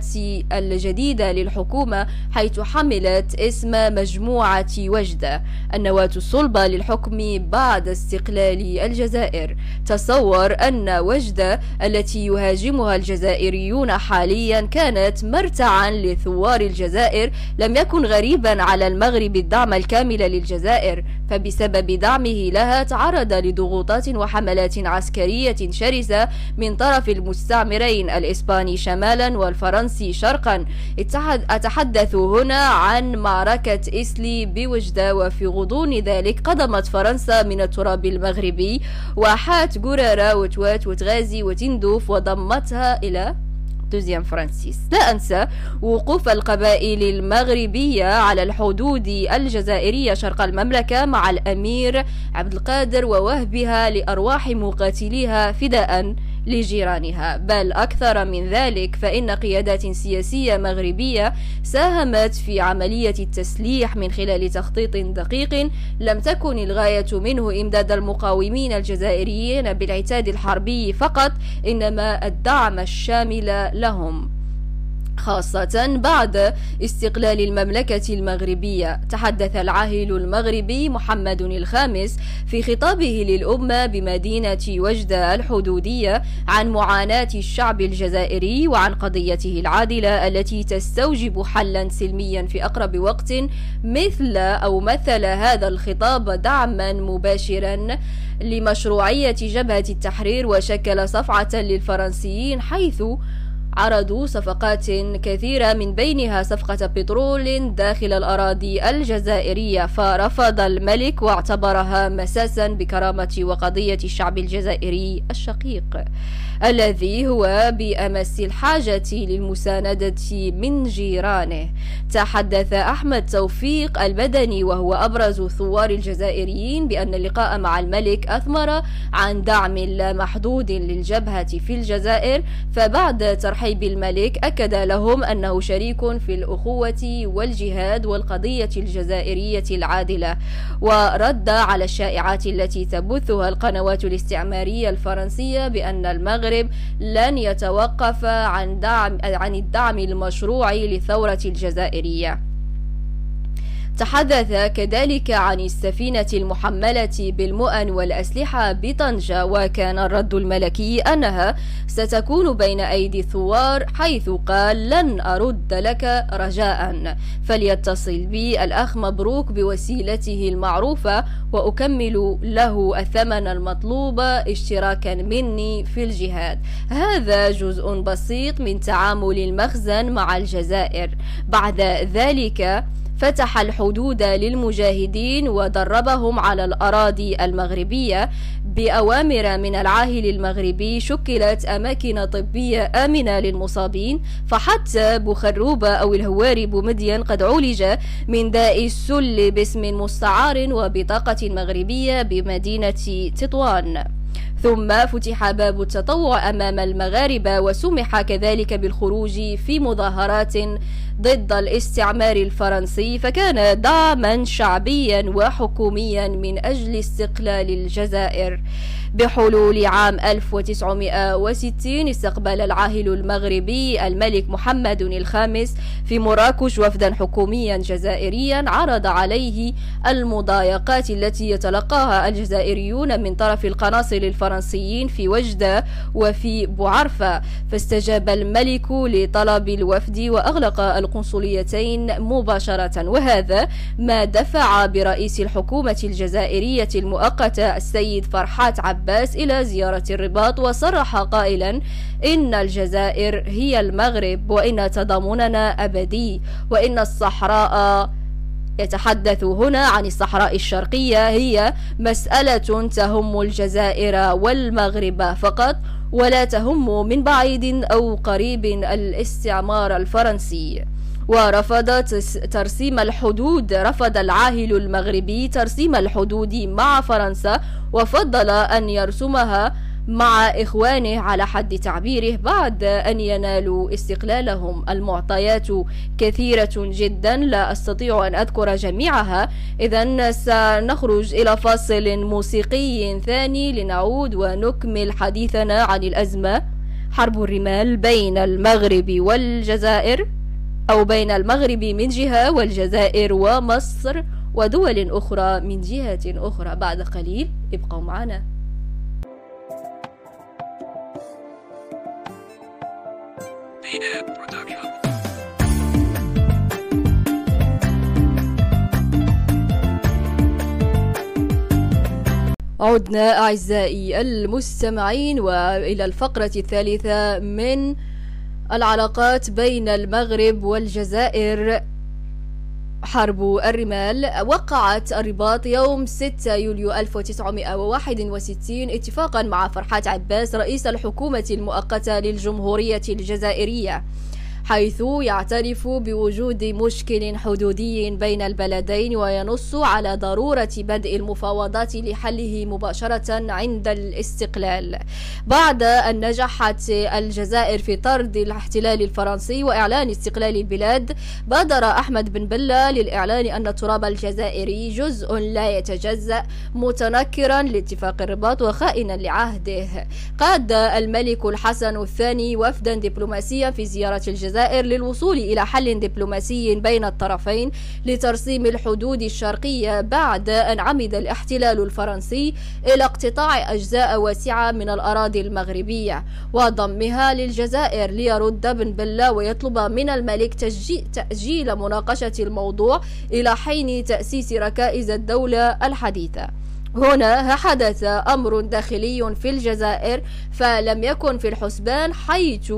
الجديدة 0.51 1.31
للحكومة 1.31 2.07
حيث 2.31 2.59
حملت 2.59 3.39
اسم 3.39 3.71
مجموعة 3.71 4.71
وجدة 4.79 5.43
النواة 5.73 6.09
الصلبة 6.15 6.67
للحكم 6.67 7.37
بعد 7.37 7.87
استقلال 7.87 8.79
الجزائر. 8.79 9.57
تصور 9.85 10.53
أن 10.53 10.89
وجدة 10.89 11.59
التي 11.83 12.25
يهاجمها 12.25 12.95
الجزائريون 12.95 13.91
حاليا 13.91 14.61
كان 14.61 14.84
كانت 14.85 15.25
مرتعا 15.25 15.91
لثوار 15.91 16.61
الجزائر 16.61 17.31
لم 17.59 17.75
يكن 17.75 18.05
غريبا 18.05 18.63
على 18.63 18.87
المغرب 18.87 19.35
الدعم 19.35 19.73
الكامل 19.73 20.17
للجزائر 20.17 21.03
فبسبب 21.29 21.99
دعمه 21.99 22.49
لها 22.53 22.83
تعرض 22.83 23.33
لضغوطات 23.33 24.09
وحملات 24.09 24.77
عسكرية 24.77 25.55
شرسة 25.71 26.27
من 26.57 26.75
طرف 26.75 27.09
المستعمرين 27.09 28.09
الإسباني 28.09 28.77
شمالا 28.77 29.37
والفرنسي 29.37 30.13
شرقا. 30.13 30.65
أتحدث 31.49 32.15
هنا 32.15 32.59
عن 32.59 33.15
معركة 33.15 34.01
إسلي 34.01 34.45
بوجدة 34.45 35.15
وفي 35.15 35.47
غضون 35.47 35.93
ذلك 35.99 36.39
قدمت 36.39 36.87
فرنسا 36.87 37.43
من 37.43 37.61
التراب 37.61 38.05
المغربي 38.05 38.81
واحات 39.15 39.77
قرارة 39.77 40.35
وتوات 40.35 40.87
وتغازي 40.87 41.43
وتندوف 41.43 42.09
وضمتها 42.09 43.03
إلى 43.03 43.35
دوزيام 43.95 44.23
فرانسيس. 44.23 44.79
لا 44.91 45.11
أنسى 45.11 45.47
وقوف 45.81 46.29
القبائل 46.29 47.03
المغربية 47.03 48.05
على 48.05 48.43
الحدود 48.43 49.07
الجزائرية 49.07 50.13
شرق 50.13 50.41
المملكة 50.41 51.05
مع 51.05 51.29
الأمير 51.29 52.05
عبد 52.33 52.53
القادر 52.53 53.05
ووهبها 53.05 53.89
لأرواح 53.89 54.47
مقاتليها 54.47 55.51
فداء. 55.51 56.15
لجيرانها. 56.47 57.37
بل 57.37 57.71
أكثر 57.71 58.25
من 58.25 58.49
ذلك 58.49 58.95
فإن 58.95 59.29
قيادات 59.31 59.87
سياسية 59.87 60.57
مغربية 60.57 61.33
ساهمت 61.63 62.35
في 62.35 62.59
عملية 62.59 63.15
التسليح 63.19 63.95
من 63.95 64.11
خلال 64.11 64.49
تخطيط 64.49 64.97
دقيق 64.97 65.69
لم 65.99 66.19
تكن 66.19 66.57
الغاية 66.57 67.05
منه 67.11 67.61
إمداد 67.61 67.91
المقاومين 67.91 68.73
الجزائريين 68.73 69.73
بالعتاد 69.73 70.27
الحربي 70.27 70.93
فقط 70.93 71.31
إنما 71.67 72.27
الدعم 72.27 72.79
الشامل 72.79 73.71
لهم. 73.73 74.34
خاصة 75.17 75.97
بعد 75.97 76.53
استقلال 76.83 77.41
المملكة 77.41 78.13
المغربية. 78.13 79.01
تحدث 79.09 79.55
العاهل 79.55 80.11
المغربي 80.11 80.89
محمد 80.89 81.41
الخامس 81.41 82.17
في 82.47 82.63
خطابه 82.63 83.25
للأمة 83.29 83.85
بمدينة 83.85 84.57
وجدة 84.69 85.35
الحدودية 85.35 86.23
عن 86.47 86.69
معاناة 86.69 87.27
الشعب 87.35 87.81
الجزائري 87.81 88.67
وعن 88.67 88.93
قضيته 88.93 89.59
العادلة 89.59 90.27
التي 90.27 90.63
تستوجب 90.63 91.43
حلا 91.43 91.89
سلميا 91.89 92.43
في 92.43 92.65
أقرب 92.65 92.99
وقت 92.99 93.33
مثل 93.83 94.37
أو 94.37 94.79
مثل 94.79 95.25
هذا 95.25 95.67
الخطاب 95.67 96.29
دعما 96.29 96.93
مباشرا 96.93 97.97
لمشروعية 98.41 99.31
جبهة 99.31 99.85
التحرير 99.89 100.47
وشكل 100.47 101.09
صفعة 101.09 101.49
للفرنسيين 101.53 102.61
حيث 102.61 103.03
عرضوا 103.77 104.25
صفقات 104.25 104.85
كثيرة 105.23 105.73
من 105.73 105.95
بينها 105.95 106.43
صفقة 106.43 106.85
بترول 106.85 107.75
داخل 107.75 108.13
الأراضي 108.13 108.89
الجزائرية 108.89 109.85
فرفض 109.85 110.59
الملك 110.59 111.21
واعتبرها 111.21 112.09
مساسا 112.09 112.67
بكرامة 112.67 113.35
وقضية 113.41 113.97
الشعب 114.03 114.37
الجزائري 114.37 115.23
الشقيق. 115.31 115.83
الذي 116.63 117.27
هو 117.27 117.71
بأمس 117.73 118.39
الحاجة 118.39 119.03
للمساندة 119.11 120.51
من 120.51 120.83
جيرانه. 120.83 121.69
تحدث 122.13 122.73
أحمد 122.73 123.25
توفيق 123.25 124.01
البدني 124.01 124.63
وهو 124.63 124.93
أبرز 124.93 125.41
ثوار 125.47 125.89
الجزائريين 125.89 126.87
بأن 126.87 127.13
اللقاء 127.13 127.57
مع 127.57 127.79
الملك 127.79 128.27
أثمر 128.27 128.81
عن 129.13 129.41
دعم 129.41 129.77
لا 129.77 130.13
محدود 130.13 130.71
للجبهة 130.71 131.57
في 131.57 131.75
الجزائر 131.75 132.43
فبعد 132.73 133.37
ترحيب 133.37 133.83
الملك 133.83 134.45
أكد 134.45 134.73
لهم 134.73 135.23
أنه 135.23 135.59
شريك 135.59 136.17
في 136.17 136.33
الأخوة 136.35 137.21
والجهاد 137.25 138.05
والقضية 138.05 138.69
الجزائرية 138.77 139.63
العادلة. 139.71 140.37
ورد 140.81 141.49
على 141.49 141.83
الشائعات 141.83 142.45
التي 142.45 142.85
تبثها 142.85 143.49
القنوات 143.49 144.05
الاستعمارية 144.05 144.89
الفرنسية 144.89 145.67
بأن 145.67 146.05
المغرب 146.05 146.44
المغرب 146.45 146.69
لن 146.99 147.37
يتوقف 147.37 148.25
عن 148.25 148.79
دعم 148.79 149.17
عن 149.23 149.55
الدعم 149.55 149.99
المشروع 149.99 150.73
للثورة 150.73 151.39
الجزائرية. 151.45 152.54
تحدث 153.97 154.71
كذلك 154.73 155.31
عن 155.31 155.59
السفينة 155.59 156.25
المحملة 156.33 157.17
بالمؤن 157.19 157.89
والأسلحة 157.89 158.71
بطنجة 158.71 159.45
وكان 159.45 159.99
الرد 159.99 160.33
الملكي 160.33 160.99
أنها 160.99 161.55
ستكون 161.87 162.53
بين 162.53 162.79
أيدي 162.79 163.19
الثوار 163.19 163.85
حيث 163.93 164.29
قال 164.29 164.89
لن 164.89 165.21
أرد 165.21 165.73
لك 165.73 166.25
رجاء 166.33 167.17
فليتصل 167.43 168.25
بي 168.25 168.63
الأخ 168.63 168.97
مبروك 168.97 169.51
بوسيلته 169.51 170.49
المعروفة 170.49 171.25
وأكمل 171.53 172.37
له 172.41 172.99
الثمن 172.99 173.47
المطلوب 173.47 174.19
اشتراكا 174.19 175.15
مني 175.15 175.85
في 175.85 176.03
الجهاد. 176.03 176.59
هذا 176.89 177.51
جزء 177.51 177.99
بسيط 178.01 178.61
من 178.61 178.79
تعامل 178.79 179.39
المخزن 179.39 180.11
مع 180.11 180.37
الجزائر. 180.37 181.09
بعد 181.47 181.81
ذلك 182.13 182.83
فتح 183.17 183.57
الحدود 183.57 184.23
للمجاهدين 184.23 185.49
ودربهم 185.49 186.39
على 186.39 186.65
الأراضي 186.65 187.35
المغربية. 187.35 188.29
بأوامر 188.65 189.57
من 189.57 189.75
العاهل 189.75 190.25
المغربي 190.29 190.99
شكلت 190.99 191.65
أماكن 191.65 192.25
طبية 192.25 192.91
آمنة 192.95 193.39
للمصابين. 193.39 194.21
فحتى 194.47 195.19
بخروبة 195.19 195.89
أو 195.89 196.13
الهواري 196.13 196.65
بومدين 196.65 197.23
قد 197.23 197.43
عولج 197.43 197.83
من 198.27 198.51
داء 198.51 198.85
السل 198.85 199.51
باسم 199.51 199.81
مستعار 199.81 200.73
وبطاقة 200.73 201.49
مغربية 201.49 202.21
بمدينة 202.21 203.31
تطوان. 203.37 204.03
ثم 204.63 205.05
فتح 205.05 205.51
باب 205.51 205.81
التطوع 205.81 206.49
أمام 206.49 206.79
المغاربة 206.79 207.59
وسمح 207.59 208.21
كذلك 208.21 208.73
بالخروج 208.73 209.55
في 209.55 209.79
مظاهرات 209.79 210.53
ضد 211.21 211.53
الاستعمار 211.53 212.35
الفرنسي 212.35 213.19
فكان 213.19 213.81
دعما 213.81 214.45
شعبيا 214.45 215.31
وحكوميا 215.35 216.27
من 216.27 216.65
أجل 216.65 216.95
استقلال 216.95 217.69
الجزائر. 217.69 218.61
بحلول 219.15 219.85
عام 219.85 220.19
1960 220.19 222.07
استقبل 222.07 222.61
العاهل 222.61 223.07
المغربي 223.07 224.07
الملك 224.07 224.49
محمد 224.49 225.01
الخامس 225.01 225.75
في 226.05 226.19
مراكش 226.19 226.79
وفدا 226.79 227.13
حكوميا 227.13 227.77
جزائريا 227.77 228.63
عرض 228.67 229.07
عليه 229.07 229.73
المضايقات 230.07 231.09
التي 231.09 231.49
يتلقاها 231.49 232.27
الجزائريون 232.27 233.19
من 233.19 233.35
طرف 233.35 233.65
القناصل 233.65 234.15
الفرنسيين 234.15 235.07
في 235.07 235.27
وجدة 235.27 235.85
وفي 236.15 236.65
بوعرفة. 236.65 237.41
فاستجاب 237.71 238.29
الملك 238.29 238.91
لطلب 238.91 239.69
الوفد 239.69 240.19
وأغلق 240.19 240.79
القنصليتين 240.79 242.21
مباشرة. 242.21 243.09
وهذا 243.09 243.67
ما 243.99 244.25
دفع 244.25 244.85
برئيس 244.85 245.39
الحكومة 245.39 245.97
الجزائرية 246.03 246.89
المؤقتة 246.95 247.77
السيد 247.77 248.25
فرحات 248.25 248.79
عبد 248.79 249.04
عباس 249.05 249.35
إلى 249.35 249.65
زيارة 249.65 250.03
الرباط 250.09 250.59
وصرح 250.59 251.15
قائلا 251.15 251.81
إن 252.25 252.53
الجزائر 252.53 253.43
هي 253.47 253.79
المغرب 253.79 254.49
وإن 254.49 254.91
تضامننا 254.91 255.69
أبدي 255.85 256.41
وإن 256.71 256.99
الصحراء 256.99 258.09
يتحدث 258.79 259.43
هنا 259.43 259.87
عن 259.87 260.05
الصحراء 260.05 260.55
الشرقية 260.55 261.29
هي 261.29 261.73
مسألة 261.99 262.87
تهم 262.87 263.41
الجزائر 263.41 264.35
والمغرب 264.35 265.33
فقط 265.33 265.75
ولا 266.11 266.45
تهم 266.45 267.07
من 267.07 267.23
بعيد 267.23 267.85
أو 267.85 268.15
قريب 268.15 268.65
الاستعمار 268.65 269.95
الفرنسي. 269.95 270.85
ورفض 271.27 272.03
ترسيم 272.51 272.99
الحدود. 272.99 273.73
رفض 273.73 274.17
العاهل 274.17 274.75
المغربي 274.75 275.47
ترسيم 275.47 275.95
الحدود 275.95 276.55
مع 276.55 277.01
فرنسا 277.01 277.59
وفضل 277.93 278.49
أن 278.49 278.89
يرسمها 278.89 279.75
مع 280.07 280.47
إخوانه 280.47 281.19
على 281.19 281.47
حد 281.47 281.79
تعبيره 281.79 282.37
بعد 282.37 282.83
أن 282.83 283.19
ينالوا 283.19 283.93
استقلالهم. 283.93 284.85
المعطيات 284.89 285.67
كثيرة 286.17 286.73
جدا. 286.77 287.37
لا 287.37 287.71
أستطيع 287.71 288.27
أن 288.27 288.35
أذكر 288.35 288.75
جميعها. 288.75 289.49
إذا 289.79 290.31
سنخرج 290.31 291.35
إلى 291.35 291.57
فاصل 291.57 292.17
موسيقي 292.17 293.19
ثاني 293.19 293.71
لنعود 293.71 294.35
ونكمل 294.35 295.11
حديثنا 295.11 295.83
عن 295.83 296.03
الأزمة. 296.03 296.61
حرب 297.11 297.43
الرمال 297.43 297.97
بين 297.97 298.37
المغرب 298.37 299.19
والجزائر. 299.19 300.27
أو 300.89 301.05
بين 301.05 301.31
المغرب 301.31 301.83
من 301.83 302.07
جهة 302.07 302.51
والجزائر 302.51 303.33
ومصر 303.33 304.23
ودول 304.53 305.11
أخرى 305.11 305.59
من 305.59 305.81
جهة 305.81 306.19
أخرى. 306.25 306.75
بعد 306.75 307.01
قليل 307.01 307.49
ابقوا 307.73 308.01
معنا. 308.01 308.43
عدنا 322.79 323.39
أعزائي 323.39 324.21
المستمعين 324.21 325.39
وإلى 325.39 326.05
الفقرة 326.05 326.51
الثالثة 326.55 327.39
من 327.39 327.95
العلاقات 328.71 329.49
بين 329.49 329.89
المغرب 329.89 330.63
والجزائر. 330.63 331.81
حرب 333.03 333.57
الرمال 333.57 334.31
وقعت 334.47 335.13
الرباط 335.13 335.65
يوم 335.65 336.05
6 336.05 336.55
يوليو 336.55 336.91
1961 336.91 338.89
اتفاقا 338.89 339.41
مع 339.41 339.67
فرحات 339.67 340.07
عباس 340.07 340.55
رئيس 340.55 340.87
الحكومة 340.87 341.45
المؤقتة 341.51 342.19
للجمهورية 342.19 343.01
الجزائرية. 343.09 344.03
حيث 344.65 345.03
يعترف 345.21 345.87
بوجود 345.87 346.63
مشكل 346.63 347.37
حدودي 347.37 348.09
بين 348.11 348.41
البلدين 348.41 349.15
وينص 349.15 349.75
على 349.75 350.15
ضرورة 350.15 350.69
بدء 350.77 351.15
المفاوضات 351.15 351.95
لحله 351.95 352.65
مباشرة 352.65 353.51
عند 353.51 353.87
الاستقلال. 353.87 354.99
بعد 355.47 355.83
أن 355.83 356.25
نجحت 356.25 356.89
الجزائر 356.89 357.79
في 357.79 357.95
طرد 357.95 358.37
الاحتلال 358.37 359.01
الفرنسي 359.01 359.63
وإعلان 359.63 360.09
استقلال 360.09 360.55
البلاد 360.55 361.17
بادر 361.47 361.85
أحمد 361.85 362.33
بن 362.33 362.45
بلة 362.45 362.91
للإعلان 362.91 363.45
أن 363.45 363.67
التراب 363.67 364.05
الجزائري 364.05 364.89
جزء 364.89 365.33
لا 365.35 365.77
يتجزأ 365.77 366.43
متنكرا 366.75 367.61
لاتفاق 367.61 368.21
الرباط 368.21 368.61
وخائنا 368.61 369.13
لعهده. 369.13 369.87
قاد 370.39 370.71
الملك 370.71 371.45
الحسن 371.45 372.01
الثاني 372.01 372.55
وفدا 372.55 372.95
دبلوماسيا 372.95 373.71
في 373.71 373.85
زيارة 373.85 374.21
الجزائر 374.27 374.54
الجزائر 374.55 374.85
للوصول 374.85 375.37
إلى 375.37 375.65
حل 375.65 375.99
دبلوماسي 375.99 376.75
بين 376.75 377.05
الطرفين 377.05 377.71
لترسيم 378.05 378.65
الحدود 378.65 379.21
الشرقية 379.21 380.01
بعد 380.01 380.49
أن 380.49 380.79
عمد 380.79 381.15
الاحتلال 381.15 381.83
الفرنسي 381.83 382.53
إلى 382.93 383.05
اقتطاع 383.05 383.73
أجزاء 383.73 384.21
واسعة 384.21 384.71
من 384.71 384.89
الأراضي 384.89 385.41
المغربية 385.41 386.23
وضمها 386.53 387.33
للجزائر 387.33 388.11
ليرد 388.11 388.77
بن 388.77 388.91
بلا 388.91 389.29
ويطلب 389.29 389.77
من 389.79 390.09
الملك 390.09 390.53
تأجيل 391.13 391.75
مناقشة 391.75 392.33
الموضوع 392.39 393.01
إلى 393.31 393.55
حين 393.55 394.03
تأسيس 394.03 394.53
ركائز 394.53 395.09
الدولة 395.09 395.77
الحديثة. 395.83 396.47
هنا 396.95 397.55
حدث 397.55 398.03
أمر 398.03 398.61
داخلي 398.61 399.35
في 399.35 399.49
الجزائر 399.49 400.21
فلم 400.51 401.03
يكن 401.03 401.37
في 401.37 401.47
الحسبان 401.47 402.13
حيث 402.13 402.73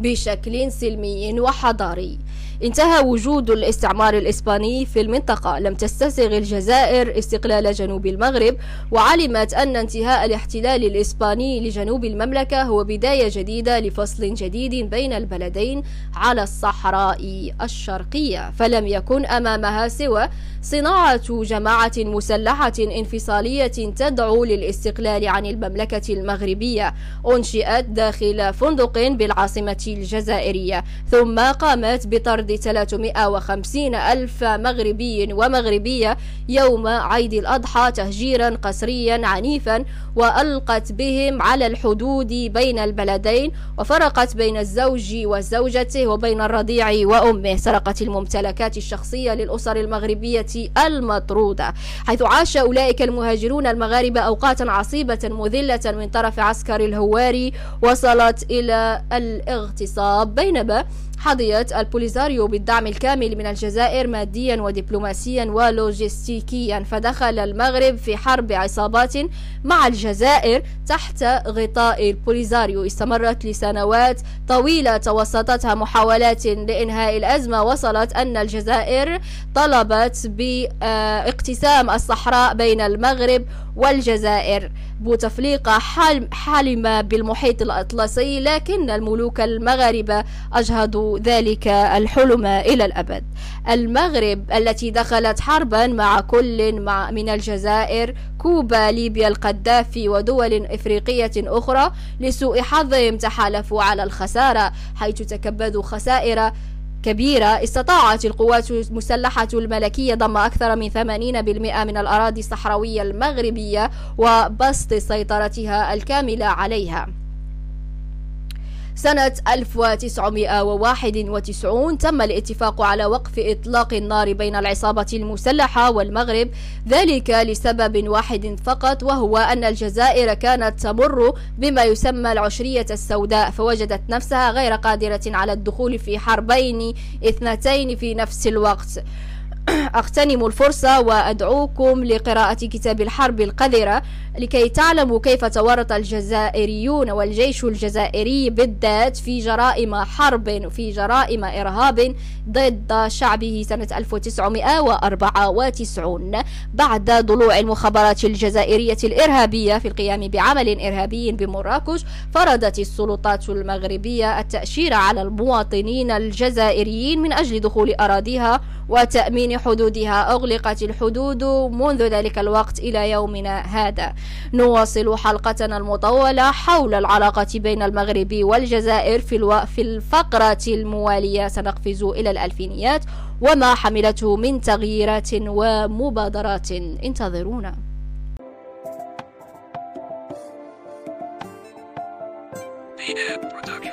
بشكل 0.00 0.72
سلمي 0.72 1.40
وحضاري. 1.40 2.18
انتهى 2.64 3.04
وجود 3.04 3.50
الاستعمار 3.50 4.18
الإسباني 4.18 4.86
في 4.86 5.00
المنطقة. 5.00 5.58
لم 5.58 5.74
تستسغ 5.74 6.36
الجزائر 6.36 7.18
استقلال 7.18 7.72
جنوب 7.72 8.06
المغرب 8.06 8.56
وعلمت 8.90 9.54
أن 9.54 9.76
انتهاء 9.76 10.24
الاحتلال 10.24 10.84
الإسباني 10.84 11.60
لجنوب 11.60 12.04
المملكة 12.04 12.62
هو 12.62 12.84
بداية 12.84 13.28
جديدة 13.32 13.80
لفصل 13.80 14.34
جديد 14.34 14.90
بين 14.90 15.12
البلدين 15.12 15.82
على 16.14 16.42
الصحراء 16.42 17.52
الشرقية. 17.62 18.50
فلم 18.58 18.86
يكن 18.86 19.26
أمامها 19.26 19.88
سوى 19.88 20.28
صناعة 20.62 21.42
جماعة 21.42 21.92
مسلحة 21.98 22.72
انفصالية 22.78 23.66
تدعو 23.96 24.44
للاستقلال 24.44 25.28
عن 25.28 25.46
المملكة 25.46 26.14
المغربية. 26.14 26.94
أنشئت 27.26 27.84
داخل 27.84 28.54
فندق 28.54 29.08
بالعاصمة 29.08 29.84
الجزائرية 29.86 30.84
ثم 31.10 31.38
قامت 31.38 32.06
بطرد 32.06 32.45
350 32.52 33.94
ألف 33.94 34.44
مغربي 34.44 35.32
ومغربية 35.32 36.16
يوم 36.48 36.86
عيد 36.86 37.34
الأضحى 37.34 37.92
تهجيرا 37.92 38.48
قسريا 38.62 39.26
عنيفا 39.26 39.84
وألقت 40.16 40.92
بهم 40.92 41.42
على 41.42 41.66
الحدود 41.66 42.26
بين 42.28 42.78
البلدين 42.78 43.52
وفرقت 43.78 44.36
بين 44.36 44.56
الزوج 44.56 45.14
وزوجته 45.14 46.06
وبين 46.06 46.40
الرضيع 46.40 47.06
وأمه. 47.06 47.56
سرقت 47.56 48.02
الممتلكات 48.02 48.76
الشخصية 48.76 49.34
للأسر 49.34 49.76
المغربية 49.76 50.46
المطرودة 50.86 51.74
حيث 52.06 52.22
عاش 52.22 52.56
أولئك 52.56 53.02
المهاجرون 53.02 53.66
المغاربة 53.66 54.20
أوقاتا 54.20 54.64
عصيبة 54.64 55.18
مذلة 55.24 55.80
من 55.86 56.08
طرف 56.08 56.40
عسكر 56.40 56.80
الهواري. 56.80 57.52
وصلت 57.82 58.50
إلى 58.50 59.02
الاغتصاب. 59.12 60.34
بينما 60.34 60.84
حظيت 61.26 61.72
البوليزاريو 61.72 62.46
بالدعم 62.46 62.86
الكامل 62.86 63.36
من 63.36 63.46
الجزائر 63.46 64.06
ماديا 64.06 64.62
ودبلوماسيا 64.62 65.44
ولوجستيكيا 65.44 66.84
فدخل 66.90 67.38
المغرب 67.38 67.96
في 67.96 68.16
حرب 68.16 68.52
عصابات 68.52 69.12
مع 69.64 69.86
الجزائر 69.86 70.62
تحت 70.86 71.22
غطاء 71.46 72.10
البوليزاريو. 72.10 72.86
استمرت 72.86 73.46
لسنوات 73.46 74.20
طويلة 74.48 74.96
توسطتها 74.96 75.74
محاولات 75.74 76.46
لإنهاء 76.46 77.16
الأزمة. 77.16 77.62
وصلت 77.62 78.12
أن 78.12 78.36
الجزائر 78.36 79.20
طلبت 79.54 80.26
باقتسام 80.26 81.90
الصحراء 81.90 82.54
بين 82.54 82.80
المغرب 82.80 83.44
والجزائر 83.76 84.70
بوتفليقة 85.00 85.78
حالمة 86.32 87.00
بالمحيط 87.00 87.62
الأطلسي 87.62 88.40
لكن 88.40 88.90
الملوك 88.90 89.40
المغاربة 89.40 90.24
أجهضوا 90.52 91.18
ذلك 91.18 91.68
الحلم 91.68 92.46
إلى 92.46 92.84
الأبد. 92.84 93.24
المغرب 93.70 94.52
التي 94.52 94.90
دخلت 94.90 95.40
حربا 95.40 95.86
مع 95.86 96.20
كل 96.20 96.80
مع 96.80 97.10
من 97.10 97.28
الجزائر 97.28 98.14
كوبا 98.38 98.90
ليبيا 98.90 99.28
القذافي 99.28 100.08
ودول 100.08 100.66
إفريقية 100.66 101.32
أخرى 101.36 101.92
لسوء 102.20 102.62
حظهم 102.62 103.16
تحالفوا 103.16 103.82
على 103.82 104.02
الخسارة 104.02 104.72
حيث 104.96 105.14
تكبدوا 105.22 105.82
خسائر 105.82 106.52
كبيرة 107.06 107.46
استطاعت 107.46 108.24
القوات 108.24 108.70
المسلحة 108.70 109.48
الملكية 109.54 110.14
ضم 110.14 110.36
أكثر 110.36 110.76
من 110.76 110.90
80% 110.90 110.96
من 111.84 111.96
الأراضي 111.96 112.40
الصحراوية 112.40 113.02
المغربية 113.02 113.90
وبسط 114.18 114.94
سيطرتها 114.94 115.94
الكاملة 115.94 116.46
عليها. 116.46 117.08
سنة 118.98 119.32
1991 119.48 121.98
تم 121.98 122.22
الاتفاق 122.22 122.82
على 122.82 123.04
وقف 123.04 123.32
إطلاق 123.38 123.94
النار 123.94 124.32
بين 124.32 124.56
العصابة 124.56 125.06
المسلحة 125.12 125.90
والمغرب 125.90 126.48
ذلك 126.88 127.30
لسبب 127.30 128.08
واحد 128.08 128.60
فقط 128.64 129.02
وهو 129.02 129.36
أن 129.36 129.64
الجزائر 129.64 130.34
كانت 130.34 130.80
تمر 130.80 131.34
بما 131.58 131.84
يسمى 131.84 132.32
العشرية 132.32 132.86
السوداء 132.90 133.50
فوجدت 133.50 134.00
نفسها 134.08 134.50
غير 134.50 134.72
قادرة 134.72 135.20
على 135.26 135.52
الدخول 135.52 135.98
في 135.98 136.18
حربين 136.18 136.94
اثنتين 137.24 137.96
في 137.96 138.14
نفس 138.14 138.46
الوقت. 138.46 139.02
أغتنم 140.00 140.46
الفرصة 140.46 141.00
وأدعوكم 141.00 142.04
لقراءة 142.04 142.54
كتاب 142.54 143.00
الحرب 143.00 143.40
القذرة 143.40 144.02
لكي 144.38 144.68
تعلموا 144.68 145.20
كيف 145.20 145.44
تورط 145.44 145.92
الجزائريون 145.92 147.10
والجيش 147.10 147.64
الجزائري 147.64 148.50
بالذات 148.50 149.16
في 149.16 149.38
جرائم 149.38 149.94
حرب 149.94 150.68
في 150.68 150.90
جرائم 150.90 151.44
إرهاب 151.44 152.14
ضد 152.48 153.06
شعبه 153.08 153.64
سنة 153.68 153.88
1994 153.96 156.42
بعد 156.74 157.10
ضلوع 157.10 157.58
المخابرات 157.58 158.24
الجزائرية 158.24 158.96
الإرهابية 159.04 159.78
في 159.78 159.88
القيام 159.88 160.28
بعمل 160.28 160.80
إرهابي 160.80 161.32
بمراكش 161.32 162.04
فرضت 162.34 162.78
السلطات 162.78 163.48
المغربية 163.48 164.40
التأشير 164.40 164.94
على 164.94 165.22
المواطنين 165.22 166.10
الجزائريين 166.10 167.18
من 167.18 167.32
أجل 167.32 167.60
دخول 167.60 167.94
أراضيها 168.00 168.60
وتأمين 168.88 169.55
حدودها 169.58 170.32
أغلقت 170.32 170.82
الحدود 170.82 171.44
منذ 171.72 172.02
ذلك 172.02 172.38
الوقت 172.38 172.78
إلى 172.78 173.10
يومنا 173.10 173.60
هذا. 173.60 174.14
نواصل 174.54 175.16
حلقتنا 175.18 175.76
المطولة 175.76 176.50
حول 176.50 176.94
العلاقة 176.94 177.46
بين 177.54 177.82
المغرب 177.82 178.34
والجزائر 178.34 179.20
في, 179.20 179.36
ألو... 179.36 179.60
في 179.60 179.82
الفقرة 179.82 180.64
الموالية. 180.68 181.48
سنقفز 181.48 182.02
إلى 182.02 182.30
الألفينيات 182.30 183.04
وما 183.40 183.74
حملته 183.74 184.36
من 184.36 184.60
تغييرات 184.60 185.28
ومبادرات. 185.34 186.70
انتظرونا. 186.72 187.74
Production. 192.96 193.85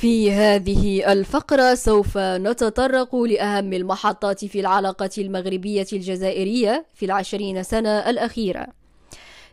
في 0.00 0.32
هذه 0.32 1.12
الفقرة 1.12 1.74
سوف 1.74 2.18
نتطرق 2.18 3.16
لأهم 3.16 3.72
المحطات 3.72 4.44
في 4.44 4.60
العلاقة 4.60 5.10
المغربية 5.18 5.86
الجزائرية 5.92 6.86
في 6.94 7.04
العشرين 7.06 7.62
سنة 7.62 8.10
الأخيرة. 8.10 8.66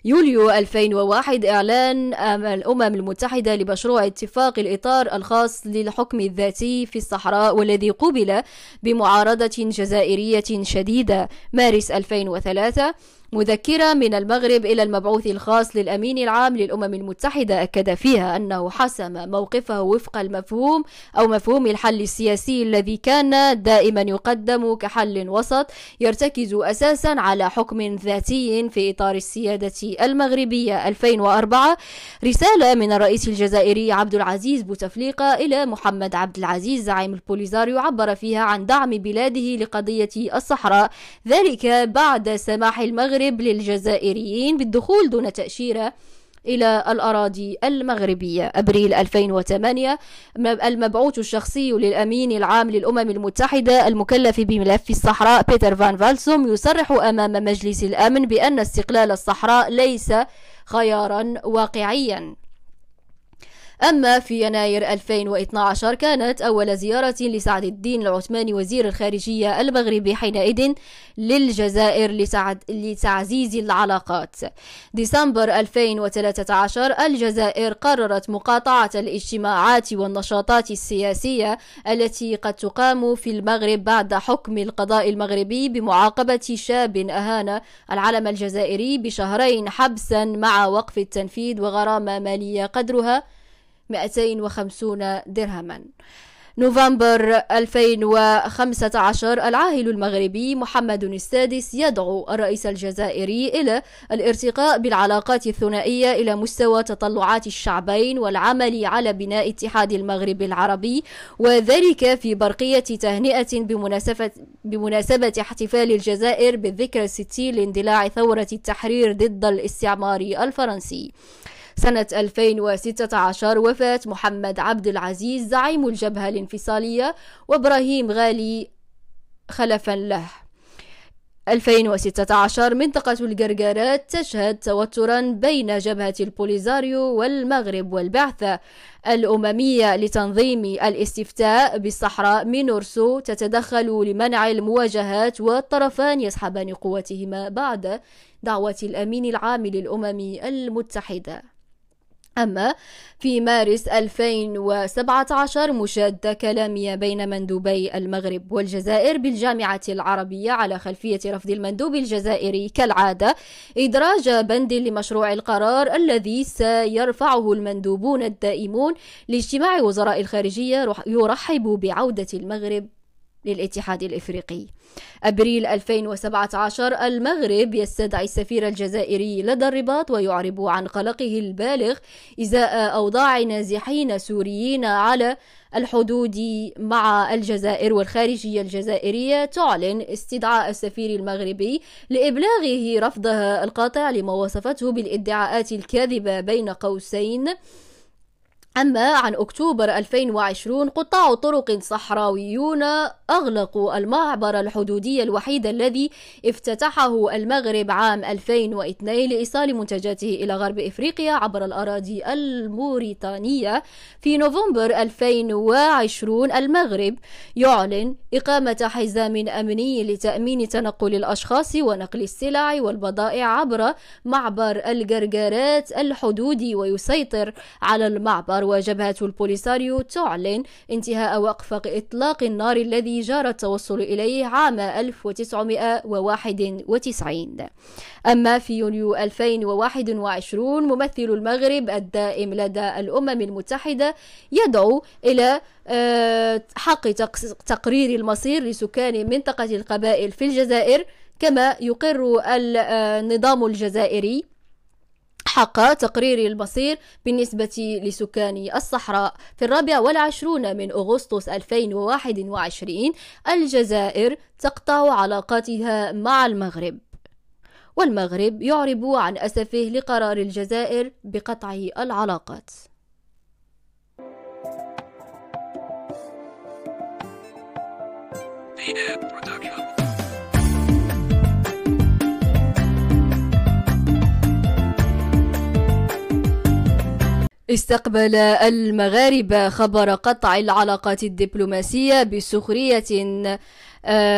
يوليو 0.05 0.51
2001 0.51 1.45
إعلان 1.45 2.13
الأمم 2.53 2.81
المتحدة 2.81 3.55
لمشروع 3.55 4.05
اتفاق 4.05 4.59
الإطار 4.59 5.15
الخاص 5.15 5.67
للحكم 5.67 6.19
الذاتي 6.19 6.85
في 6.85 6.97
الصحراء 6.97 7.55
والذي 7.55 7.89
قوبل 7.89 8.41
بمعارضة 8.83 9.55
جزائرية 9.57 10.63
شديدة. 10.63 11.29
مارس 11.53 11.91
2003 11.91 12.93
مذكرة 13.33 13.93
من 13.93 14.13
المغرب 14.13 14.65
إلى 14.65 14.83
المبعوث 14.83 15.27
الخاص 15.27 15.75
للأمين 15.75 16.17
العام 16.17 16.57
للأمم 16.57 16.93
المتحدة 16.93 17.63
أكد 17.63 17.93
فيها 17.93 18.35
أنه 18.35 18.69
حسم 18.69 19.29
موقفه 19.29 19.81
وفق 19.81 20.17
المفهوم 20.17 20.83
أو 21.17 21.27
مفهوم 21.27 21.67
الحل 21.67 22.01
السياسي 22.01 22.63
الذي 22.63 22.97
كان 22.97 23.61
دائما 23.61 24.01
يقدم 24.01 24.75
كحل 24.75 25.29
وسط 25.29 25.71
يرتكز 25.99 26.53
أساسا 26.53 27.07
على 27.07 27.49
حكم 27.49 27.95
ذاتي 27.95 28.69
في 28.69 28.89
إطار 28.89 29.15
السيادة 29.15 29.73
المغربية 30.01 30.87
2004 30.87 31.77
رسالة 32.23 32.75
من 32.75 32.91
الرئيس 32.91 33.27
الجزائري 33.27 33.91
عبد 33.91 34.15
العزيز 34.15 34.61
بوتفليقة 34.61 35.33
إلى 35.33 35.65
محمد 35.65 36.15
عبد 36.15 36.37
العزيز 36.37 36.83
زعيم 36.83 37.13
البوليزاريو 37.13 37.79
عبر 37.79 38.15
فيها 38.15 38.41
عن 38.41 38.65
دعم 38.65 38.89
بلاده 38.89 39.55
لقضية 39.55 40.09
الصحراء 40.35 40.89
ذلك 41.27 41.65
بعد 41.67 42.35
سماح 42.35 42.79
المغرب 42.79 43.16
للجزائريين 43.21 44.57
بالدخول 44.57 45.09
دون 45.09 45.33
تأشيرة 45.33 45.93
إلى 46.45 46.83
الأراضي 46.87 47.57
المغربية. 47.63 48.51
أبريل 48.55 48.93
2008 48.93 49.99
المبعوث 50.39 51.19
الشخصي 51.19 51.71
للأمين 51.71 52.31
العام 52.31 52.69
للأمم 52.71 53.09
المتحدة 53.09 53.87
المكلف 53.87 54.39
بملف 54.39 54.89
الصحراء 54.89 55.43
بيتر 55.47 55.75
فان 55.75 55.97
فالسوم 55.97 56.47
يصرح 56.53 56.91
أمام 56.91 57.31
مجلس 57.31 57.83
الأمن 57.83 58.25
بأن 58.25 58.59
استقلال 58.59 59.11
الصحراء 59.11 59.69
ليس 59.69 60.13
خيارا 60.65 61.33
واقعيا. 61.43 62.35
أما 63.83 64.19
في 64.19 64.41
يناير 64.45 64.93
2012 64.93 65.95
كانت 65.95 66.41
أول 66.41 66.77
زيارة 66.77 67.15
لسعد 67.21 67.63
الدين 67.63 68.01
العثماني 68.01 68.53
وزير 68.53 68.87
الخارجية 68.87 69.61
المغربي 69.61 70.15
حينئذ 70.15 70.73
للجزائر 71.17 72.11
لتعزيز 72.69 73.55
العلاقات. 73.55 74.35
ديسمبر 74.93 75.43
2013 75.43 76.91
الجزائر 77.05 77.73
قررت 77.73 78.29
مقاطعة 78.29 78.89
الاجتماعات 78.95 79.93
والنشاطات 79.93 80.71
السياسية 80.71 81.57
التي 81.87 82.35
قد 82.35 82.53
تقام 82.53 83.15
في 83.15 83.29
المغرب 83.29 83.83
بعد 83.83 84.13
حكم 84.13 84.57
القضاء 84.57 85.09
المغربي 85.09 85.69
بمعاقبة 85.69 86.53
شاب 86.55 86.97
أهان 86.97 87.61
العلم 87.91 88.27
الجزائري 88.27 88.97
بشهرين 88.97 89.69
حبسا 89.69 90.25
مع 90.25 90.65
وقف 90.65 90.97
التنفيذ 90.97 91.61
وغرامة 91.61 92.19
مالية 92.19 92.65
قدرها 92.65 93.36
250 93.89 95.21
درهما. 95.27 95.81
نوفمبر 96.59 97.33
2015 97.51 99.47
العاهل 99.47 99.89
المغربي 99.89 100.55
محمد 100.55 101.03
السادس 101.03 101.73
يدعو 101.73 102.25
الرئيس 102.29 102.65
الجزائري 102.65 103.47
إلى 103.47 103.81
الارتقاء 104.11 104.77
بالعلاقات 104.77 105.47
الثنائية 105.47 106.11
إلى 106.11 106.35
مستوى 106.35 106.83
تطلعات 106.83 107.47
الشعبين 107.47 108.19
والعمل 108.19 108.85
على 108.85 109.13
بناء 109.13 109.49
اتحاد 109.49 109.93
المغرب 109.93 110.41
العربي 110.41 111.03
وذلك 111.39 112.15
في 112.15 112.35
برقية 112.35 112.79
تهنئة 112.79 113.47
بمناسبة, 113.53 114.31
بمناسبة 114.65 115.33
احتفال 115.41 115.91
الجزائر 115.91 116.55
بالذكرى 116.55 117.03
الستين 117.03 117.55
لاندلاع 117.55 118.07
ثورة 118.07 118.47
التحرير 118.53 119.11
ضد 119.11 119.45
الاستعمار 119.45 120.21
الفرنسي. 120.21 121.11
سنة 121.79 122.07
2016 122.13 123.59
وفاة 123.59 123.99
محمد 124.05 124.59
عبد 124.59 124.87
العزيز 124.87 125.47
زعيم 125.47 125.87
الجبهة 125.87 126.29
الانفصالية 126.29 127.15
وإبراهيم 127.47 128.11
غالي 128.11 128.67
خلفا 129.49 129.95
له. 129.95 130.23
2016 131.47 132.75
منطقة 132.75 133.17
الجرجارات 133.21 134.15
تشهد 134.15 134.57
توترا 134.57 135.21
بين 135.21 135.77
جبهة 135.77 136.13
البوليزاريو 136.19 137.01
والمغرب 137.01 137.93
والبعثة 137.93 138.59
الأممية 139.07 139.95
لتنظيم 139.95 140.65
الاستفتاء 140.65 141.77
بالصحراء 141.77 142.45
مينورسو 142.45 143.19
تتدخل 143.19 143.85
لمنع 143.85 144.49
المواجهات 144.49 145.41
والطرفان 145.41 146.21
يسحبان 146.21 146.73
قوتهما 146.73 147.49
بعد 147.49 148.01
دعوة 148.43 148.77
الأمين 148.83 149.25
العام 149.25 149.65
للأمم 149.65 150.19
المتحدة. 150.43 151.56
أما 152.37 152.75
في 153.19 153.41
مارس 153.41 153.87
2017 153.87 155.71
مشادة 155.73 156.33
كلامية 156.33 156.95
بين 156.95 157.29
مندوبي 157.29 157.97
المغرب 157.97 158.51
والجزائر 158.51 159.17
بالجامعة 159.17 159.81
العربية 159.89 160.51
على 160.51 160.79
خلفية 160.79 161.19
رفض 161.25 161.49
المندوب 161.49 161.95
الجزائري 161.95 162.69
كالعادة 162.69 163.35
إدراج 163.77 164.29
بند 164.29 164.73
لمشروع 164.73 165.33
القرار 165.33 165.95
الذي 165.95 166.43
سيرفعه 166.43 167.53
المندوبون 167.53 168.23
الدائمون 168.23 168.93
لاجتماع 169.27 169.81
وزراء 169.81 170.19
الخارجية 170.21 170.93
يرحب 171.07 171.63
بعودة 171.63 172.27
المغرب. 172.33 172.96
للاتحاد 173.47 174.03
الإفريقي. 174.03 174.65
أبريل 175.23 175.65
2017 175.65 176.93
المغرب 176.93 177.75
يستدعي 177.75 178.23
السفير 178.23 178.67
الجزائري 178.67 179.41
لدى 179.41 179.67
الرباط 179.67 180.11
ويعرب 180.11 180.61
عن 180.61 180.87
قلقه 180.87 181.39
البالغ 181.39 181.97
إزاء 182.41 182.95
أوضاع 182.95 183.39
نازحين 183.39 184.17
سوريين 184.17 184.85
على 184.85 185.37
الحدود 185.75 186.37
مع 186.79 187.33
الجزائر 187.33 187.93
والخارجية 187.93 188.61
الجزائرية. 188.61 189.45
تعلن 189.45 190.01
استدعاء 190.01 190.69
السفير 190.69 191.19
المغربي 191.19 191.81
لإبلاغه 192.09 192.99
رفضها 193.07 193.63
القاطع 193.63 194.09
لما 194.09 194.33
وصفته 194.33 194.91
بالادعاءات 194.91 195.71
الكاذبة 195.71 196.39
بين 196.39 196.69
قوسين. 196.69 197.45
أما 198.77 199.13
عن 199.13 199.35
أكتوبر 199.35 199.83
2020 199.97 200.89
قطاع 200.89 201.33
طرق 201.33 201.79
صحراويون 201.79 202.83
أغلقوا 203.29 203.97
المعبر 203.97 204.59
الحدودي 204.59 205.23
الوحيد 205.23 205.65
الذي 205.65 206.09
افتتحه 206.45 207.35
المغرب 207.35 207.91
عام 207.91 208.25
2002 208.25 209.29
لإيصال 209.29 209.75
منتجاته 209.75 210.29
إلى 210.29 210.55
غرب 210.55 210.79
إفريقيا 210.79 211.31
عبر 211.31 211.65
الأراضي 211.65 212.25
الموريتانية. 212.25 213.83
في 214.21 214.37
نوفمبر 214.37 214.85
2020 215.01 216.51
المغرب 216.51 217.15
يعلن 217.55 218.15
إقامة 218.33 218.77
حزام 218.93 219.47
أمني 219.47 220.03
لتأمين 220.03 220.69
تنقل 220.69 221.15
الأشخاص 221.15 221.75
ونقل 221.75 222.21
السلع 222.21 222.81
والبضائع 222.81 223.45
عبر 223.59 223.93
معبر 224.25 224.81
الجرجارات 224.85 225.91
الحدودي 225.91 226.75
ويسيطر 226.75 227.53
على 227.81 228.07
المعبر 228.07 228.66
وجبهة 228.67 229.15
البوليساريو 229.21 230.01
تعلن 230.01 230.63
انتهاء 230.91 231.41
وقف 231.41 231.73
إطلاق 231.73 232.43
النار 232.43 232.77
الذي 232.77 233.21
جار 233.21 233.47
التوصل 233.47 233.99
إليه 233.99 234.45
عام 234.45 234.79
1991 234.79 237.57
أما 238.27 238.59
في 238.59 238.77
يونيو 238.77 239.15
2021 239.15 240.83
ممثل 240.83 241.23
المغرب 241.23 241.89
الدائم 241.89 242.53
لدى 242.53 242.99
الأمم 242.99 243.41
المتحدة 243.41 244.15
يدعو 244.51 245.03
إلى 245.25 245.61
آه، 245.87 246.63
حق 246.75 247.07
تقرير 247.65 248.19
المصير 248.19 248.63
لسكان 248.63 249.29
منطقة 249.29 249.75
القبائل 249.75 250.31
في 250.31 250.45
الجزائر 250.45 251.05
كما 251.39 251.75
يقر 251.81 252.41
النظام 252.45 253.65
الجزائري. 253.65 254.56
حق 255.47 255.93
تقرير 255.93 256.51
المصير 256.51 256.97
بالنسبة 257.25 257.99
لسكان 258.03 258.69
الصحراء. 258.75 259.33
في 259.57 259.65
الرابع 259.65 259.99
والعشرون 259.99 260.77
من 260.77 260.91
أغسطس 260.91 261.49
2021 261.49 263.13
الجزائر 263.49 264.37
تقطع 264.59 265.13
علاقاتها 265.13 266.11
مع 266.11 266.45
المغرب. 266.45 266.97
والمغرب 267.95 268.61
يعرب 268.61 269.05
عن 269.05 269.37
أسفه 269.37 269.77
لقرار 269.77 270.37
الجزائر 270.37 271.11
بقطع 271.23 271.73
العلاقات. 271.97 272.69
Production. 279.29 279.86
استقبل 287.69 288.35
المغاربة 288.35 289.69
خبر 289.69 290.13
قطع 290.13 290.57
العلاقات 290.57 291.23
الدبلوماسية 291.23 292.23
بسخرية. 292.23 293.03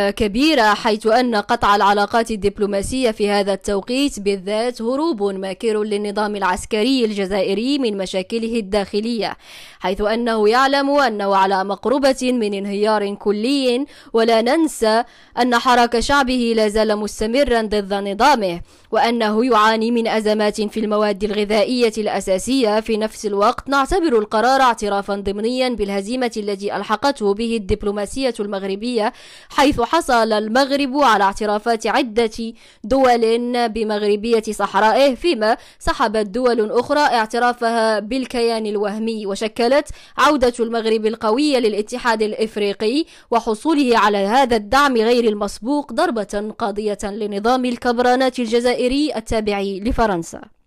كبيرة 0.10 0.74
حيث 0.74 1.08
أن 1.08 1.36
قطع 1.36 1.76
العلاقات 1.76 2.32
الدبلوماسية 2.32 3.12
في 3.12 3.30
هذا 3.30 3.54
التوقيت 3.54 4.20
بالذات 4.20 4.82
هروب 4.82 5.24
ماكر 5.24 5.84
للنظام 5.84 6.36
العسكري 6.36 7.06
الجزائري 7.06 7.78
من 7.78 7.98
مشاكله 7.98 8.60
الداخلية 8.60 9.38
حيث 9.80 10.02
أنه 10.02 10.50
يعلم 10.50 10.90
أنه 10.90 11.36
على 11.36 11.64
مقربة 11.64 12.18
من 12.22 12.54
انهيار 12.54 13.16
كلي 13.16 13.86
ولا 14.14 14.42
ننسى 14.42 15.04
أن 15.42 15.56
حراك 15.56 16.00
شعبه 16.00 16.54
لا 16.56 16.68
زال 16.68 16.98
مستمرا 16.98 17.62
ضد 17.62 17.94
نظامه 17.94 18.62
وأنه 18.92 19.46
يعاني 19.46 19.92
من 19.92 20.08
أزمات 20.08 20.62
في 20.62 20.80
المواد 20.80 21.24
الغذائية 21.24 21.94
الأساسية 21.98 22.80
في 22.80 22.98
نفس 22.98 23.26
الوقت. 23.26 23.70
نعتبر 23.70 24.20
القرار 24.20 24.62
اعترافا 24.62 25.16
ضمنيا 25.16 25.70
بالهزيمة 25.70 26.32
التي 26.38 26.76
ألحقته 26.76 27.34
به 27.34 27.56
الدبلوماسية 27.56 28.34
المغربية 28.40 29.14
حيث 29.60 29.82
حصل 29.82 30.34
المغرب 30.34 30.98
على 30.98 31.24
اعترافات 31.24 31.88
عدة 31.88 32.54
دول 32.84 33.70
بمغربية 33.70 34.42
صحرائه 34.42 35.16
فيما 35.16 35.58
سحبت 35.80 36.26
دول 36.26 36.72
أخرى 36.72 37.00
اعترافها 37.00 38.00
بالكيان 38.00 38.66
الوهمي 38.66 39.26
وشكلت 39.26 39.90
عودة 40.18 40.54
المغرب 40.60 41.06
القوية 41.06 41.58
للاتحاد 41.58 42.22
الإفريقي 42.22 43.06
وحصوله 43.32 43.98
على 43.98 44.18
هذا 44.18 44.56
الدعم 44.56 44.98
غير 44.98 45.24
المسبوق 45.24 45.94
ضربة 45.94 46.54
قاضية 46.58 46.98
لنظام 47.04 47.66
الكبرانات 47.66 48.40
الجزائري 48.40 49.16
التابع 49.16 49.62
لفرنسا. 49.62 50.59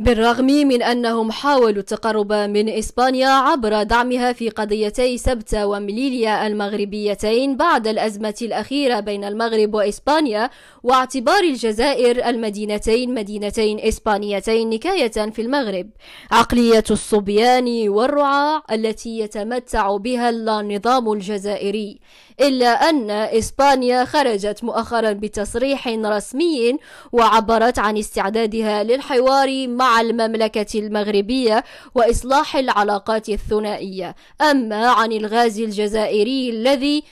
بالرغم 0.00 0.46
من 0.46 0.82
أنهم 0.82 1.30
حاولوا 1.30 1.80
التقرب 1.80 2.32
من 2.32 2.68
إسبانيا 2.68 3.28
عبر 3.28 3.82
دعمها 3.82 4.32
في 4.32 4.48
قضيتي 4.48 5.18
سبتة 5.18 5.66
ومليليا 5.66 6.46
المغربيتين 6.46 7.56
بعد 7.56 7.86
الأزمة 7.86 8.34
الأخيرة 8.42 9.00
بين 9.00 9.24
المغرب 9.24 9.74
وإسبانيا 9.74 10.50
واعتبار 10.82 11.42
الجزائر 11.42 12.28
المدينتين 12.28 13.14
مدينتين 13.14 13.80
إسبانيتين 13.80 14.70
نكاية 14.70 15.30
في 15.30 15.42
المغرب. 15.42 15.90
عقلية 16.30 16.84
الصبيان 16.90 17.88
والرعاع 17.88 18.62
التي 18.72 19.18
يتمتع 19.18 19.96
بها 19.96 20.30
النظام 20.30 21.12
الجزائري. 21.12 22.00
إلا 22.40 22.68
أن 22.68 23.10
إسبانيا 23.10 24.04
خرجت 24.04 24.64
مؤخرا 24.64 25.12
بتصريح 25.12 25.88
رسمي 25.88 26.78
وعبرت 27.12 27.78
عن 27.78 27.96
استعدادها 27.96 28.82
للحوار 28.82 29.68
مع 29.68 30.00
المملكة 30.00 30.78
المغربية 30.78 31.64
وإصلاح 31.94 32.56
العلاقات 32.56 33.28
الثنائية. 33.28 34.14
أما 34.40 34.88
عن 34.88 35.12
الغاز 35.12 35.60
الجزائري 35.60 36.50
الذي 36.50 37.02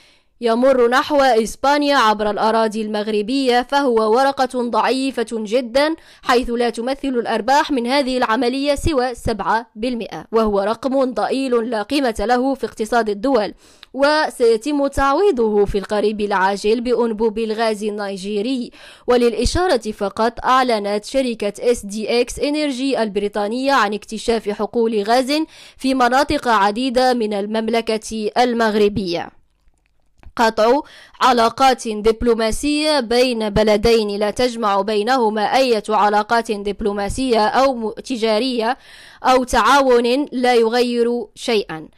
يمر 0.40 0.88
نحو 0.88 1.20
إسبانيا 1.20 1.96
عبر 1.96 2.30
الأراضي 2.30 2.82
المغربية 2.82 3.62
فهو 3.62 4.16
ورقة 4.16 4.70
ضعيفة 4.70 5.26
جدا 5.32 5.94
حيث 6.22 6.50
لا 6.50 6.70
تمثل 6.70 7.08
الأرباح 7.08 7.70
من 7.70 7.86
هذه 7.86 8.18
العملية 8.18 8.74
سوى 8.74 9.14
7% 9.14 10.26
وهو 10.32 10.60
رقم 10.60 11.04
ضئيل 11.04 11.70
لا 11.70 11.82
قيمة 11.82 12.14
له 12.18 12.54
في 12.54 12.66
اقتصاد 12.66 13.08
الدول. 13.08 13.54
وسيتم 13.94 14.86
تعويضه 14.86 15.64
في 15.64 15.78
القريب 15.78 16.20
العاجل 16.20 16.80
بأنبوب 16.80 17.38
الغاز 17.38 17.84
النيجيري. 17.84 18.70
وللإشارة 19.06 19.90
فقط 19.90 20.44
أعلنت 20.44 21.04
شركة 21.04 21.52
SDX 21.72 22.42
إنرجي 22.44 23.02
البريطانية 23.02 23.72
عن 23.72 23.94
اكتشاف 23.94 24.48
حقول 24.48 25.02
غاز 25.02 25.32
في 25.76 25.94
مناطق 25.94 26.48
عديدة 26.48 27.14
من 27.14 27.32
المملكة 27.34 28.30
المغربية. 28.38 29.38
قطع 30.38 30.80
علاقات 31.20 31.88
دبلوماسية 31.88 33.00
بين 33.00 33.50
بلدين 33.50 34.18
لا 34.18 34.30
تجمع 34.30 34.80
بينهما 34.80 35.42
أي 35.42 35.82
علاقات 35.88 36.52
دبلوماسية 36.52 37.46
أو 37.46 37.90
تجارية 37.90 38.78
أو 39.22 39.44
تعاون 39.44 40.26
لا 40.32 40.54
يغير 40.54 41.26
شيئا. 41.34 41.88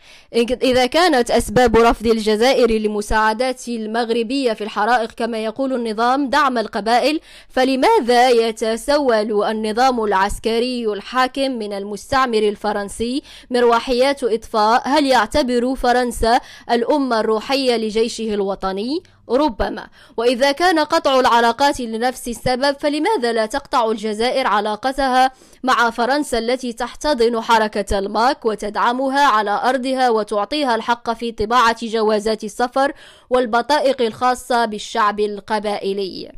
إذا 0.63 0.87
كانت 0.87 1.31
أسباب 1.31 1.77
رفض 1.77 2.07
الجزائر 2.07 2.71
لمساعدات 2.71 3.69
المغربية 3.69 4.53
في 4.53 4.65
الحرائق 4.65 5.13
كما 5.13 5.45
يقول 5.45 5.73
النظام 5.73 6.31
دعم 6.31 6.59
القبائل 6.59 7.21
فلماذا 7.49 8.29
يتسول 8.31 9.45
النظام 9.45 10.05
العسكري 10.05 10.87
الحاكم 10.87 11.51
من 11.51 11.73
المستعمر 11.73 12.39
الفرنسي 12.39 13.23
مروحيات 13.51 14.25
إطفاء؟ 14.25 14.83
هل 14.85 15.07
يعتبر 15.07 15.75
فرنسا 15.75 16.41
الأمة 16.71 17.21
الروحية 17.21 17.77
لجيشه 17.77 18.35
الوطني؟ 18.35 19.03
ربما. 19.31 19.87
وإذا 20.17 20.53
كان 20.53 20.79
قطع 20.79 21.21
العلاقات 21.21 21.81
لنفس 21.81 22.29
السبب 22.29 22.77
فلماذا 22.81 23.33
لا 23.33 23.47
تقطع 23.47 23.91
الجزائر 23.91 24.47
علاقتها 24.47 25.31
مع 25.63 25.91
فرنسا 25.91 26.39
التي 26.39 26.73
تحتضن 26.73 27.41
حركة 27.41 27.99
الماك 27.99 28.45
وتدعمها 28.45 29.27
على 29.27 29.51
أرضها 29.51 30.11
وتعطيها 30.11 30.75
الحق 30.75 31.13
في 31.13 31.33
طباعة 31.33 31.77
جوازات 31.83 32.45
السفر 32.45 32.93
والبطائق 33.31 34.03
الخاصة 34.03 34.65
بالشعب 34.65 35.21
القبائلي؟ 35.21 36.33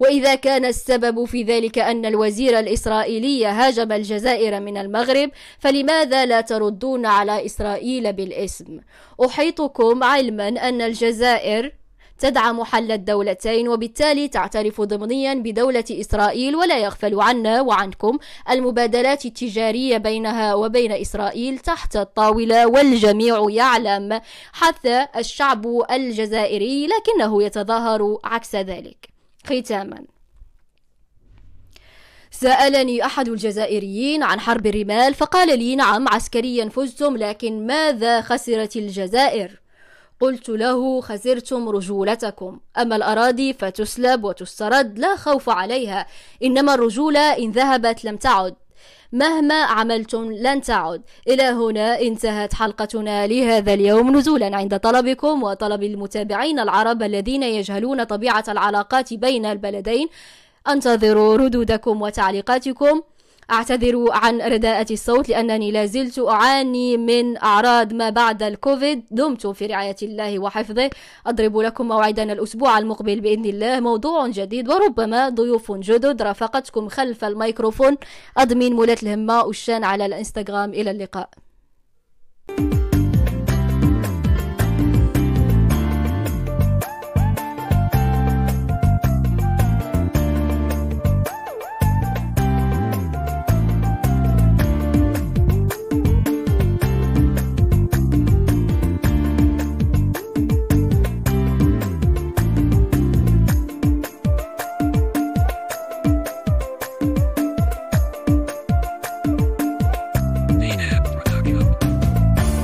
وإذا 0.00 0.34
كان 0.34 0.64
السبب 0.64 1.24
في 1.24 1.42
ذلك 1.42 1.78
أن 1.78 2.06
الوزير 2.06 2.58
الإسرائيلي 2.58 3.46
هاجم 3.46 3.92
الجزائر 3.92 4.60
من 4.60 4.76
المغرب 4.76 5.30
فلماذا 5.58 6.26
لا 6.26 6.40
تردون 6.40 7.06
على 7.06 7.46
إسرائيل 7.46 8.12
بالاسم؟ 8.12 8.80
أحيطكم 9.26 10.04
علما 10.04 10.48
أن 10.48 10.82
الجزائر 10.82 11.72
تدعم 12.18 12.64
حل 12.64 12.92
الدولتين 12.92 13.68
وبالتالي 13.68 14.28
تعترف 14.28 14.80
ضمنيا 14.80 15.34
بدولة 15.34 15.84
إسرائيل 15.90 16.56
ولا 16.56 16.78
يغفل 16.78 17.20
عنا 17.20 17.60
وعنكم. 17.60 18.18
المبادلات 18.50 19.24
التجارية 19.24 19.96
بينها 19.96 20.54
وبين 20.54 20.92
إسرائيل 20.92 21.58
تحت 21.58 21.96
الطاولة 21.96 22.66
والجميع 22.66 23.46
يعلم 23.50 24.20
حتى 24.52 25.06
الشعب 25.16 25.66
الجزائري 25.90 26.86
لكنه 26.86 27.42
يتظاهر 27.42 28.18
عكس 28.24 28.54
ذلك. 28.54 29.08
ختاما. 29.46 30.04
سألني 32.30 33.04
أحد 33.04 33.28
الجزائريين 33.28 34.22
عن 34.22 34.40
حرب 34.40 34.66
الرمال 34.66 35.14
فقال 35.14 35.58
لي 35.58 35.76
نعم 35.76 36.08
عسكريا 36.08 36.68
فزتم 36.68 37.16
لكن 37.16 37.66
ماذا 37.66 38.20
خسرت 38.20 38.76
الجزائر؟ 38.76 39.65
قلت 40.20 40.48
له 40.48 41.00
خسرتم 41.00 41.68
رجولتكم. 41.68 42.60
أما 42.78 42.96
الأراضي 42.96 43.52
فتسلب 43.52 44.24
وتسترد 44.24 44.98
لا 44.98 45.16
خوف 45.16 45.48
عليها 45.48 46.06
إنما 46.42 46.74
الرجولة 46.74 47.38
إن 47.38 47.50
ذهبت 47.50 48.04
لم 48.04 48.16
تعد. 48.16 48.54
مهما 49.12 49.54
عملتم 49.54 50.32
لن 50.32 50.60
تعد. 50.60 51.02
إلى 51.28 51.42
هنا 51.42 52.00
انتهت 52.00 52.54
حلقتنا 52.54 53.26
لهذا 53.26 53.74
اليوم. 53.74 54.16
نزولا 54.16 54.56
عند 54.56 54.78
طلبكم 54.78 55.42
وطلب 55.42 55.82
المتابعين 55.82 56.58
العرب 56.60 57.02
الذين 57.02 57.42
يجهلون 57.42 58.04
طبيعة 58.04 58.44
العلاقات 58.48 59.14
بين 59.14 59.46
البلدين. 59.46 60.08
أنتظروا 60.68 61.36
ردودكم 61.36 62.02
وتعليقاتكم. 62.02 63.02
أعتذر 63.50 64.06
عن 64.10 64.40
رداءة 64.40 64.86
الصوت 64.90 65.28
لأنني 65.28 65.70
لازلت 65.70 66.18
أعاني 66.18 66.96
من 66.96 67.36
أعراض 67.36 67.92
ما 67.92 68.10
بعد 68.10 68.42
الكوفيد. 68.42 69.04
دمت 69.10 69.46
في 69.46 69.66
رعاية 69.66 69.96
الله 70.02 70.38
وحفظه. 70.38 70.90
أضرب 71.26 71.56
لكم 71.56 71.88
موعدا 71.88 72.32
الأسبوع 72.32 72.78
المقبل 72.78 73.20
بإذن 73.20 73.44
الله. 73.44 73.80
موضوع 73.80 74.28
جديد 74.28 74.68
وربما 74.68 75.28
ضيوف 75.28 75.72
جدد. 75.72 76.22
رافقتكم 76.22 76.88
خلف 76.88 77.24
الميكروفون. 77.24 77.96
أضمن 78.36 78.72
مولات 78.72 79.02
الهمة 79.02 79.44
والشان 79.44 79.84
على 79.84 80.06
الإنستغرام. 80.06 80.70
إلى 80.70 80.90
اللقاء. 80.90 81.28